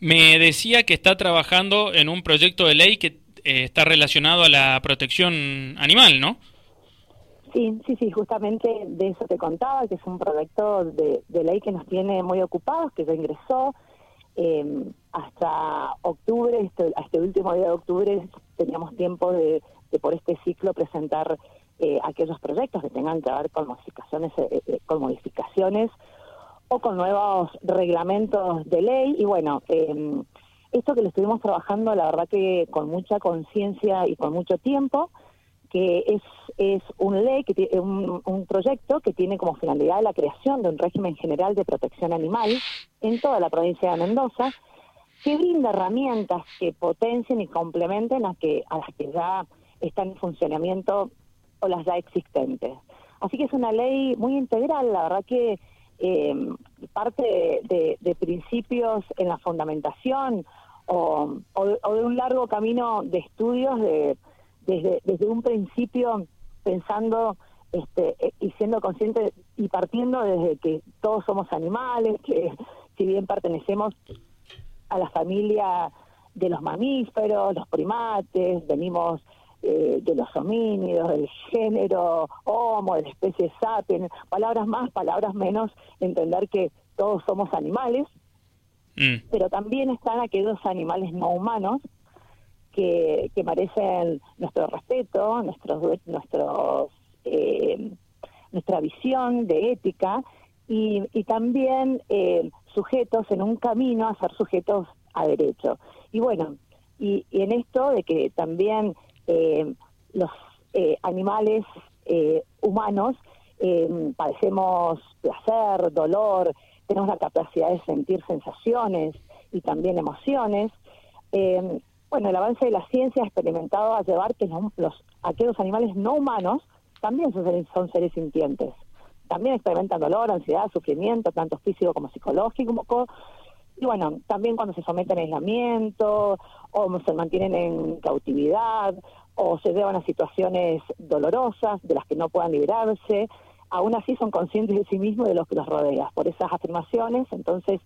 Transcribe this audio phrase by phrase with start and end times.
[0.00, 4.48] Me decía que está trabajando en un proyecto de ley que eh, está relacionado a
[4.48, 6.38] la protección animal, ¿no?
[7.52, 11.70] Sí, sí, sí, justamente de eso te contaba, que es un proyecto de, ley que
[11.70, 13.74] nos tiene muy ocupados, que ya ingresó
[14.34, 19.62] em, hasta octubre, este, este último día de octubre teníamos tiempo de,
[20.00, 21.38] por este ciclo presentar
[21.78, 25.90] eh, aquellos proyectos que tengan que ver con modificaciones, eh, con modificaciones
[26.68, 29.16] o con nuevos reglamentos de ley.
[29.18, 30.22] Y bueno, eh,
[30.72, 35.10] esto que lo estuvimos trabajando, la verdad que con mucha conciencia y con mucho tiempo,
[35.70, 36.22] que es,
[36.56, 40.78] es un ley, que un, un proyecto que tiene como finalidad la creación de un
[40.78, 42.50] régimen general de protección animal
[43.00, 44.52] en toda la provincia de Mendoza,
[45.22, 49.46] que brinda herramientas que potencien y complementen a, que, a las que ya
[49.80, 51.10] están en funcionamiento
[51.60, 52.72] o las ya existentes.
[53.20, 55.58] Así que es una ley muy integral, la verdad que
[55.98, 56.34] eh,
[56.92, 60.44] parte de, principios en la fundamentación
[60.86, 64.16] o, de un largo camino de estudios de,
[64.66, 66.26] desde, desde un principio
[66.62, 67.36] pensando
[67.72, 72.52] este, eh, y siendo consciente y partiendo desde que todos somos animales, que
[72.96, 73.94] si bien pertenecemos
[74.88, 75.90] a la familia
[76.34, 79.20] de los mamíferos, los primates, venimos
[79.66, 85.70] eh, de los homínidos, del género homo, de la especie sapiens, palabras más, palabras menos,
[86.00, 88.06] entender que todos somos animales,
[88.96, 89.28] mm.
[89.30, 91.80] pero también están aquellos animales no humanos
[92.72, 96.90] que, que merecen nuestro respeto, nuestros, nuestros,
[97.24, 97.90] eh,
[98.52, 100.22] nuestra visión de ética
[100.68, 105.78] y, y también eh, sujetos en un camino a ser sujetos a derecho.
[106.12, 106.56] Y bueno,
[106.98, 108.94] y, y en esto de que también
[109.26, 109.74] eh,
[110.12, 110.30] los
[110.72, 111.64] eh, animales
[112.06, 113.16] eh, humanos
[114.16, 116.52] padecemos placer, dolor,
[116.86, 119.14] tenemos la capacidad de sentir sensaciones
[119.52, 120.70] y también emociones.
[122.10, 126.14] bueno, el avance de la ciencia ha experimentado a llevar que los, aquellos animales no
[126.14, 126.62] humanos
[127.00, 128.74] también son seres, son seres sintientes.
[129.28, 133.06] También experimentan dolor, ansiedad, sufrimiento, tanto físico como psicológico,
[133.76, 136.38] y bueno, también cuando se someten a aislamiento
[136.70, 138.94] o se mantienen en cautividad
[139.34, 143.28] o se llevan a situaciones dolorosas de las que no puedan librarse,
[143.70, 146.10] aún así son conscientes de sí mismos de lo que los rodea.
[146.14, 147.80] Por esas afirmaciones, entonces,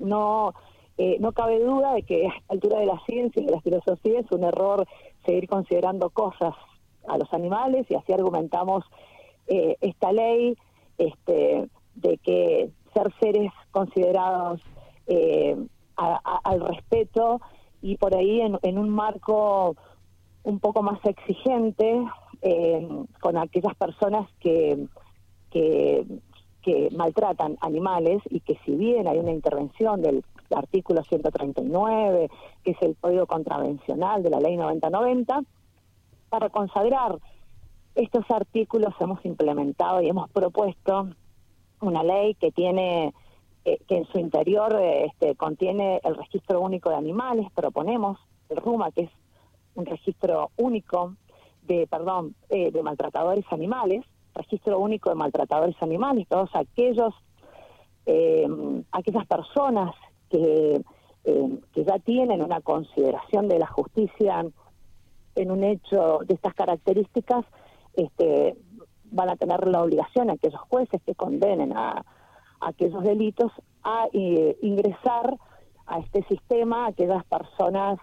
[0.00, 0.52] no,
[0.98, 3.60] eh, no cabe duda de que a la altura de la ciencia y de la
[3.60, 4.86] filosofía es un error
[5.24, 6.54] seguir considerando cosas
[7.06, 8.84] a los animales y así argumentamos
[9.46, 10.56] eh, esta ley
[10.98, 14.60] este, de que ser seres considerados
[15.06, 15.56] eh,
[15.96, 17.40] al respeto
[17.82, 19.76] y por ahí en, un marco
[20.42, 22.02] un poco más exigente
[22.42, 22.88] eh,
[23.20, 24.86] con aquellas personas que,
[25.50, 26.06] que,
[26.96, 32.30] maltratan animales y que si bien hay una intervención del artículo 139,
[32.62, 35.42] que es el código contravencional de la ley 9090,
[36.30, 37.18] para consagrar
[37.94, 41.10] estos artículos hemos implementado y hemos propuesto
[41.80, 43.12] una ley que tiene
[43.66, 48.18] eh, que en su interior este, contiene el registro único de animales, proponemos
[48.50, 49.10] el RUMA, que es
[49.74, 51.14] un registro único
[51.62, 54.04] de, perdón, eh, de maltratadores animales,
[54.34, 57.14] registro único de maltratadores animales, todos aquellos,
[58.04, 58.46] eh,
[58.92, 59.94] aquellas personas
[60.28, 60.82] que,
[61.24, 64.44] que ya tienen una consideración de la justicia
[65.36, 67.46] en un hecho de estas características,
[67.94, 68.56] este,
[69.04, 72.04] van a tener la obligación, aquellos jueces que condenen a,
[72.64, 73.52] aquellos delitos
[73.82, 75.36] a eh, ingresar
[75.86, 77.98] a este sistema a aquellas personas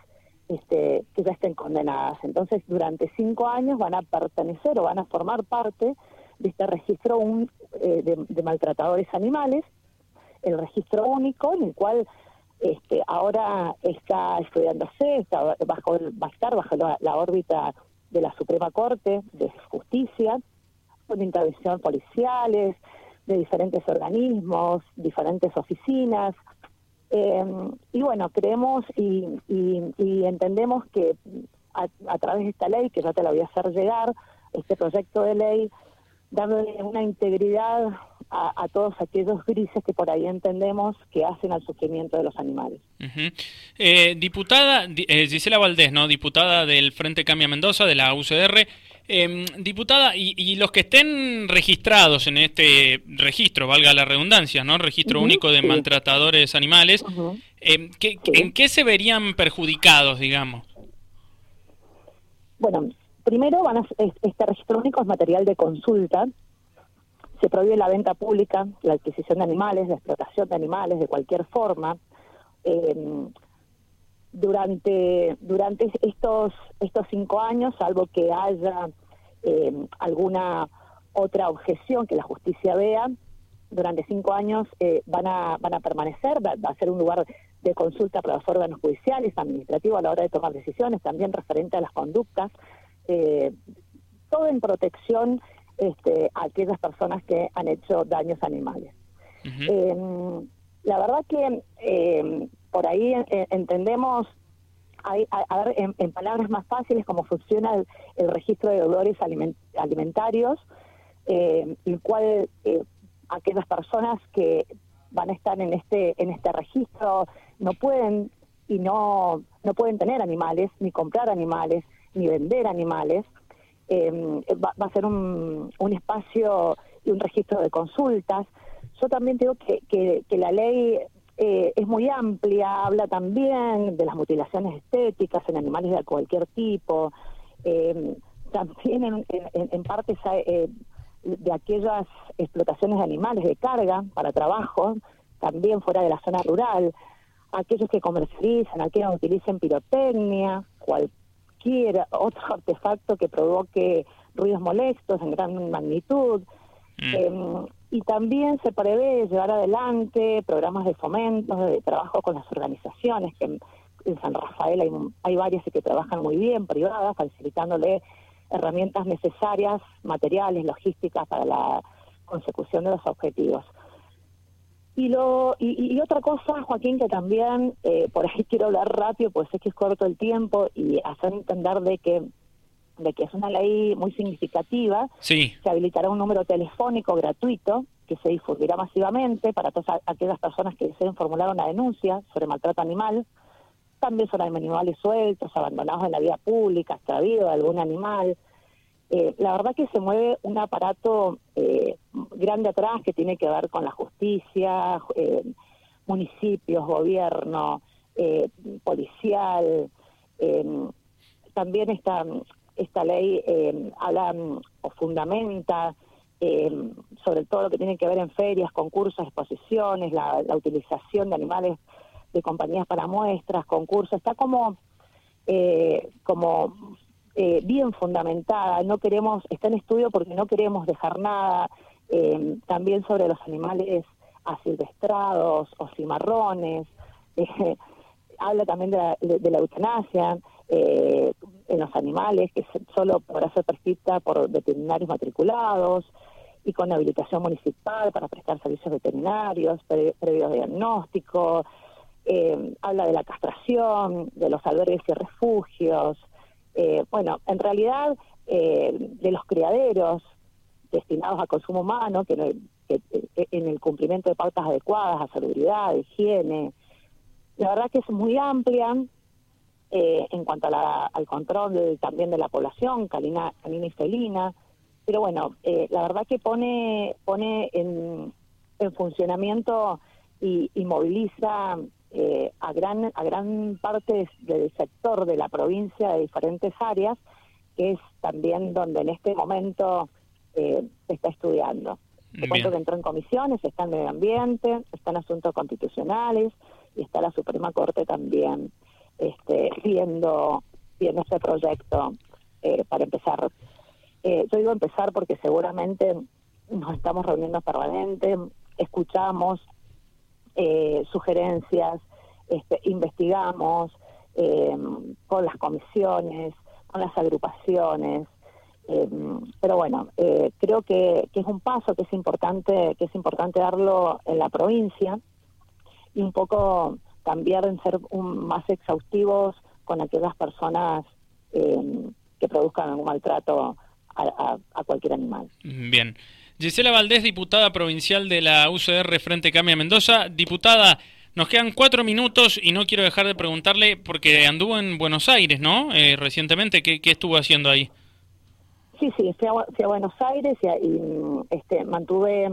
[0.48, 2.18] este, que ya estén condenadas.
[2.24, 5.96] Entonces, durante cinco años van a pertenecer o van a formar parte
[6.40, 7.20] de este registro
[7.80, 9.64] eh, de, maltratadores animales,
[10.42, 12.08] el registro único, en el cual
[12.60, 17.74] este, ahora está estudiándose, está bajo, va a estar bajo la, órbita
[18.10, 20.38] de la Suprema Corte de Justicia,
[21.08, 22.76] con intervención policiales,
[23.26, 26.36] de diferentes organismos, diferentes oficinas.
[27.10, 27.44] Eh,
[27.94, 29.26] y bueno, creemos y,
[30.26, 31.16] entendemos que
[31.74, 34.14] a, través de esta ley, que ya te la voy a hacer llegar,
[34.54, 35.70] este proyecto de ley,
[36.30, 37.90] darle una integridad
[38.34, 42.80] a, todos aquellos grises que por ahí entendemos que hacen al sufrimiento de los animales.
[43.78, 46.08] Eh, diputada eh, Gisela Valdés, ¿no?
[46.08, 48.68] diputada del Frente Cambia Mendoza, de la UCR,
[49.14, 54.78] eh, diputada, y, los que estén registrados en este registro, valga la redundancia, ¿no?
[54.78, 57.04] Registro único de maltratadores animales,
[57.60, 60.66] em, ¿en qué se verían perjudicados, digamos?
[62.58, 62.88] Bueno,
[63.26, 66.26] primero van a, este registro único es material de consulta.
[67.42, 71.44] Se prohíbe la venta pública, la adquisición de animales, la explotación de animales de cualquier
[71.46, 71.98] forma
[74.32, 78.88] durante durante estos estos cinco años, salvo que haya
[80.00, 80.70] alguna
[81.14, 83.08] otra objeción que la justicia vea,
[83.72, 87.26] durante cinco años eh, van, a, van a permanecer, va, a ser un lugar
[87.62, 91.78] de consulta para los órganos judiciales, administrativos a la hora de tomar decisiones, también referente
[91.78, 92.52] a las conductas,
[93.08, 93.54] eh,
[94.30, 95.42] todo en protección
[95.78, 98.94] este, a aquellas personas que han hecho daños animales.
[99.44, 100.48] Em,
[100.84, 104.28] la verdad que em, por ahí eh, entendemos,
[105.04, 107.76] a, ver, en, palabras más fáciles, cómo funciona
[108.16, 109.18] el, registro de dolores
[109.76, 110.60] alimentarios,
[111.26, 112.50] el cual
[113.30, 114.66] aquellas personas que
[115.12, 117.26] van a estar en este en este registro
[117.60, 118.32] no pueden
[118.68, 121.84] y no no pueden tener animales ni comprar animales
[122.14, 123.26] ni vender animales.
[123.88, 128.48] Em, va, a ser un, un espacio y un registro de consultas.
[129.02, 131.00] Yo también digo que, que, la ley
[131.44, 137.12] eh, es muy amplia habla también de las mutilaciones estéticas en animales de cualquier tipo
[137.64, 138.16] em,
[138.52, 140.16] también en, en, en parte
[140.46, 140.70] eh,
[141.24, 142.06] de aquellas
[142.38, 144.98] explotaciones de animales de carga para trabajo,
[145.40, 146.94] también fuera de la zona rural,
[147.52, 154.06] aquellos que comercializan, aquellos que utilicen pirotecnia, cualquier otro artefacto que provoque
[154.36, 156.44] ruidos molestos en gran magnitud.
[157.02, 157.66] Mm.
[157.92, 163.46] Y también se prevé llevar adelante programas de fomento, de trabajo con las organizaciones, que
[163.46, 163.60] en,
[164.22, 164.90] San Rafael hay,
[165.22, 168.02] hay varias que trabajan muy bien, privadas, facilitándole
[168.50, 171.82] herramientas necesarias, materiales, logísticas para la
[172.26, 173.66] consecución de los objetivos.
[174.96, 179.48] Y, lo, y, otra cosa, Joaquín, que también eh, por ahí quiero hablar rápido, pues
[179.54, 182.24] es que es corto el tiempo y hacer entender de que
[182.98, 185.08] de que es una ley muy significativa.
[185.20, 185.54] Sí.
[185.64, 190.88] Se habilitará un número telefónico gratuito que se difundirá masivamente para todas aquellas personas que
[190.88, 193.26] deseen formular una denuncia sobre maltrato animal
[194.02, 198.36] también son animales sueltos, abandonados en la vida pública, extravío de algún animal.
[199.12, 201.98] Eh, la verdad que se mueve un aparato eh,
[202.32, 205.44] grande atrás que tiene que ver con la justicia, eh,
[206.08, 207.82] municipios, gobierno,
[208.84, 209.90] policial.
[211.54, 212.26] también esta,
[212.76, 213.44] esta ley
[214.00, 214.34] habla
[214.82, 215.96] o fundamenta
[217.24, 221.78] sobre todo lo que tiene que ver en ferias, concursos, exposiciones, la utilización de animales
[222.34, 224.78] de compañías para muestras, concursos, está como,
[225.48, 226.98] eh, como
[227.36, 231.70] eh, bien fundamentada, no queremos, está en estudio porque no queremos dejar nada,
[232.10, 234.06] eh, también sobre los animales
[234.44, 236.88] asilvestrados o cimarrones,
[238.40, 240.38] habla también de la, de, la eutanasia
[241.72, 242.66] en los animales, que
[242.96, 246.06] solo podrá ser prescrita por veterinarios matriculados,
[246.64, 251.66] y con habilitación municipal para prestar servicios veterinarios, previo diagnóstico,
[252.26, 256.18] eh, habla de la castración, de los albergues y refugios,
[256.76, 258.16] eh, bueno, en realidad
[258.46, 260.24] eh, de los criaderos
[260.92, 262.56] destinados a consumo humano, que,
[263.36, 266.74] en el cumplimiento de pautas adecuadas a salubridad, higiene.
[267.58, 268.94] La verdad que es muy amplia
[269.92, 274.54] en cuanto al control también de la población, canina, canina y felina,
[275.06, 278.34] pero bueno, la verdad que pone, pone en,
[278.96, 280.00] funcionamiento
[280.40, 281.78] y, y moviliza
[282.14, 287.18] eh, a gran a gran parte del sector de la provincia de diferentes áreas
[287.78, 290.10] que es también donde en este momento
[290.56, 292.00] eh, se está estudiando.
[292.38, 296.52] Te cuento que entró en comisiones, está en medio ambiente, está en asuntos constitucionales
[296.98, 298.74] y está la Suprema Corte también
[299.22, 300.64] este, viendo,
[301.00, 302.14] viendo ese proyecto
[302.62, 303.50] eh, para empezar.
[304.24, 306.16] yo digo empezar porque seguramente
[306.70, 308.38] nos estamos reuniendo permanente,
[308.78, 309.60] escuchamos,
[310.56, 312.02] eh, sugerencias,
[312.50, 313.92] este, investigamos
[314.36, 314.78] eh,
[315.28, 316.54] con las comisiones,
[316.88, 318.28] con las agrupaciones.
[318.88, 319.08] Eh,
[319.62, 320.10] pero bueno,
[320.60, 325.20] creo que, es un paso que es importante que es importante darlo en la provincia
[326.14, 331.06] y un poco también ser más exhaustivos con aquellas personas
[331.52, 333.76] que produzcan algún maltrato
[334.16, 335.50] a, a cualquier animal.
[335.64, 336.16] Bien.
[336.62, 340.30] Gisela Valdés, diputada provincial de la UCR Frente Cambia Mendoza.
[340.30, 341.00] Diputada,
[341.34, 345.60] nos quedan cuatro minutos y no quiero dejar de preguntarle, porque anduvo en Buenos Aires,
[345.60, 345.94] ¿no?
[345.94, 347.90] Eh, recientemente, ¿qué, estuvo haciendo ahí?
[349.00, 352.48] Sí, sí, fui a, Buenos Aires y, este, mantuve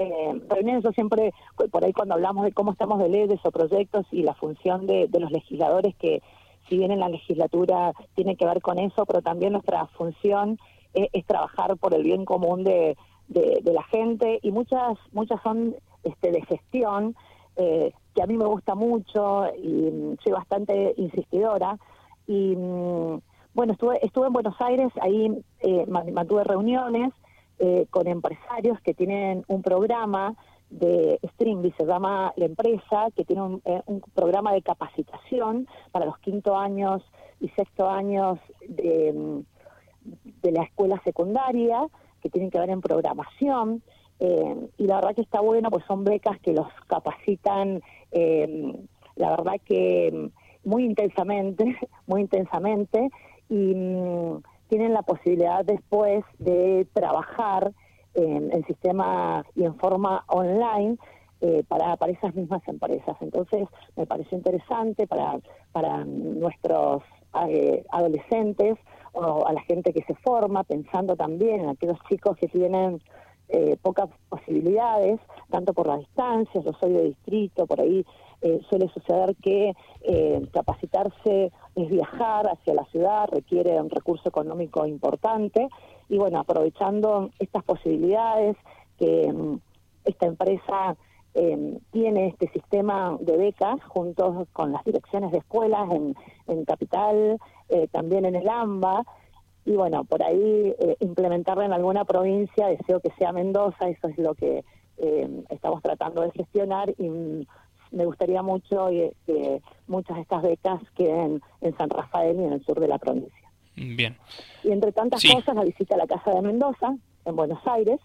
[0.00, 0.82] eh, reuniones.
[0.82, 1.34] Yo siempre,
[1.70, 5.08] por ahí cuando hablamos de cómo estamos de leyes o proyectos y la función de,
[5.12, 6.22] los legisladores, que
[6.68, 10.58] si bien en la legislatura tiene que ver con eso, pero también nuestra función
[10.94, 12.96] es, trabajar por el bien común de,
[13.28, 17.14] de, la gente y muchas muchas son este, de gestión
[17.56, 21.78] eh, que que a mí me gusta mucho y mm, soy bastante insistidora.
[22.26, 23.20] Y mm,
[23.52, 25.30] bueno, estuve, estuve en Buenos Aires, ahí
[25.60, 27.12] eh, mantuve reuniones
[27.60, 30.34] eh, con empresarios que tienen un programa
[30.70, 36.06] de Stringby, se llama la empresa, que tiene un, eh, un, programa de capacitación para
[36.06, 37.02] los quinto años
[37.40, 39.40] y sexto años de, mm,
[40.42, 41.86] de la escuela secundaria,
[42.22, 43.82] que tienen que ver en programación.
[44.20, 48.74] Eh, y la verdad que está bueno, pues son becas que los capacitan, eh,
[49.16, 51.64] la verdad que mm, muy intensamente,
[52.06, 53.10] muy intensamente,
[53.48, 57.72] y mm, tienen la posibilidad después de trabajar
[58.14, 60.96] en, en sistema y en forma online
[61.42, 63.16] eh, para, para esas mismas empresas.
[63.20, 65.38] Entonces, me pareció interesante para,
[65.72, 67.02] para nuestros
[67.48, 68.78] eh, adolescentes
[69.12, 73.02] o a la gente que se forma, pensando también en aquellos chicos que tienen
[73.52, 78.04] eh, pocas posibilidades, tanto por la distancia, yo soy de distrito, por ahí
[78.42, 84.86] eh, suele suceder que eh, capacitarse es viajar hacia la ciudad, requiere un recurso económico
[84.86, 85.68] importante
[86.08, 88.56] y bueno, aprovechando estas posibilidades
[88.98, 89.58] que mm,
[90.04, 90.96] esta empresa
[91.34, 96.14] eh, tiene este sistema de becas junto con las direcciones de escuelas en,
[96.48, 97.38] en Capital,
[97.68, 99.04] eh, también en el AMBA,
[99.70, 104.18] y bueno, por ahí eh, implementarla en alguna provincia, deseo que sea Mendoza, eso es
[104.18, 104.64] lo que
[104.98, 107.46] eh, estamos tratando de gestionar y mm,
[107.92, 108.88] me gustaría mucho
[109.26, 112.98] que muchas de estas becas queden en San Rafael y en el sur de la
[112.98, 113.52] provincia.
[113.76, 114.16] Bien.
[114.64, 118.00] Y entre tantas cosas, la visita a la Casa de Mendoza, en Buenos Aires,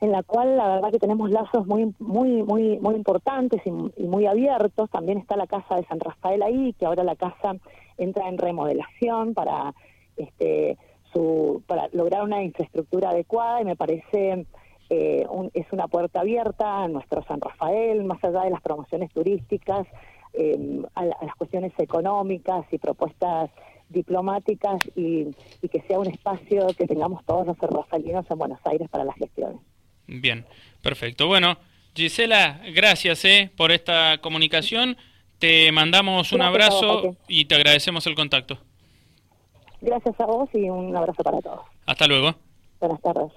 [0.00, 4.06] en la cual la verdad que tenemos lazos muy muy muy muy importantes y, y,
[4.06, 4.88] muy abiertos.
[4.90, 7.56] También está la casa de San Rafael ahí, que ahora la casa
[7.98, 9.74] entra en remodelación para
[10.16, 10.76] este,
[11.12, 14.46] su, para lograr una infraestructura adecuada y me parece
[14.90, 19.10] eh, un, es una puerta abierta a nuestro San Rafael, más allá de las promociones
[19.12, 19.86] turísticas,
[20.34, 23.50] eh, a, a, las cuestiones económicas y propuestas
[23.88, 25.28] diplomáticas y,
[25.60, 29.16] y, que sea un espacio que tengamos todos los rafaelinos en Buenos Aires para las
[29.16, 29.60] gestiones.
[30.06, 30.44] Bien,
[30.82, 31.26] perfecto.
[31.26, 31.58] Bueno,
[31.94, 34.96] Gisela, gracias eh, por esta comunicación.
[35.38, 38.58] Te mandamos un gracias abrazo y te agradecemos el contacto.
[39.82, 41.60] Gracias a vos y un abrazo para todos.
[41.86, 42.34] Hasta luego.
[42.80, 43.32] Buenas tardes.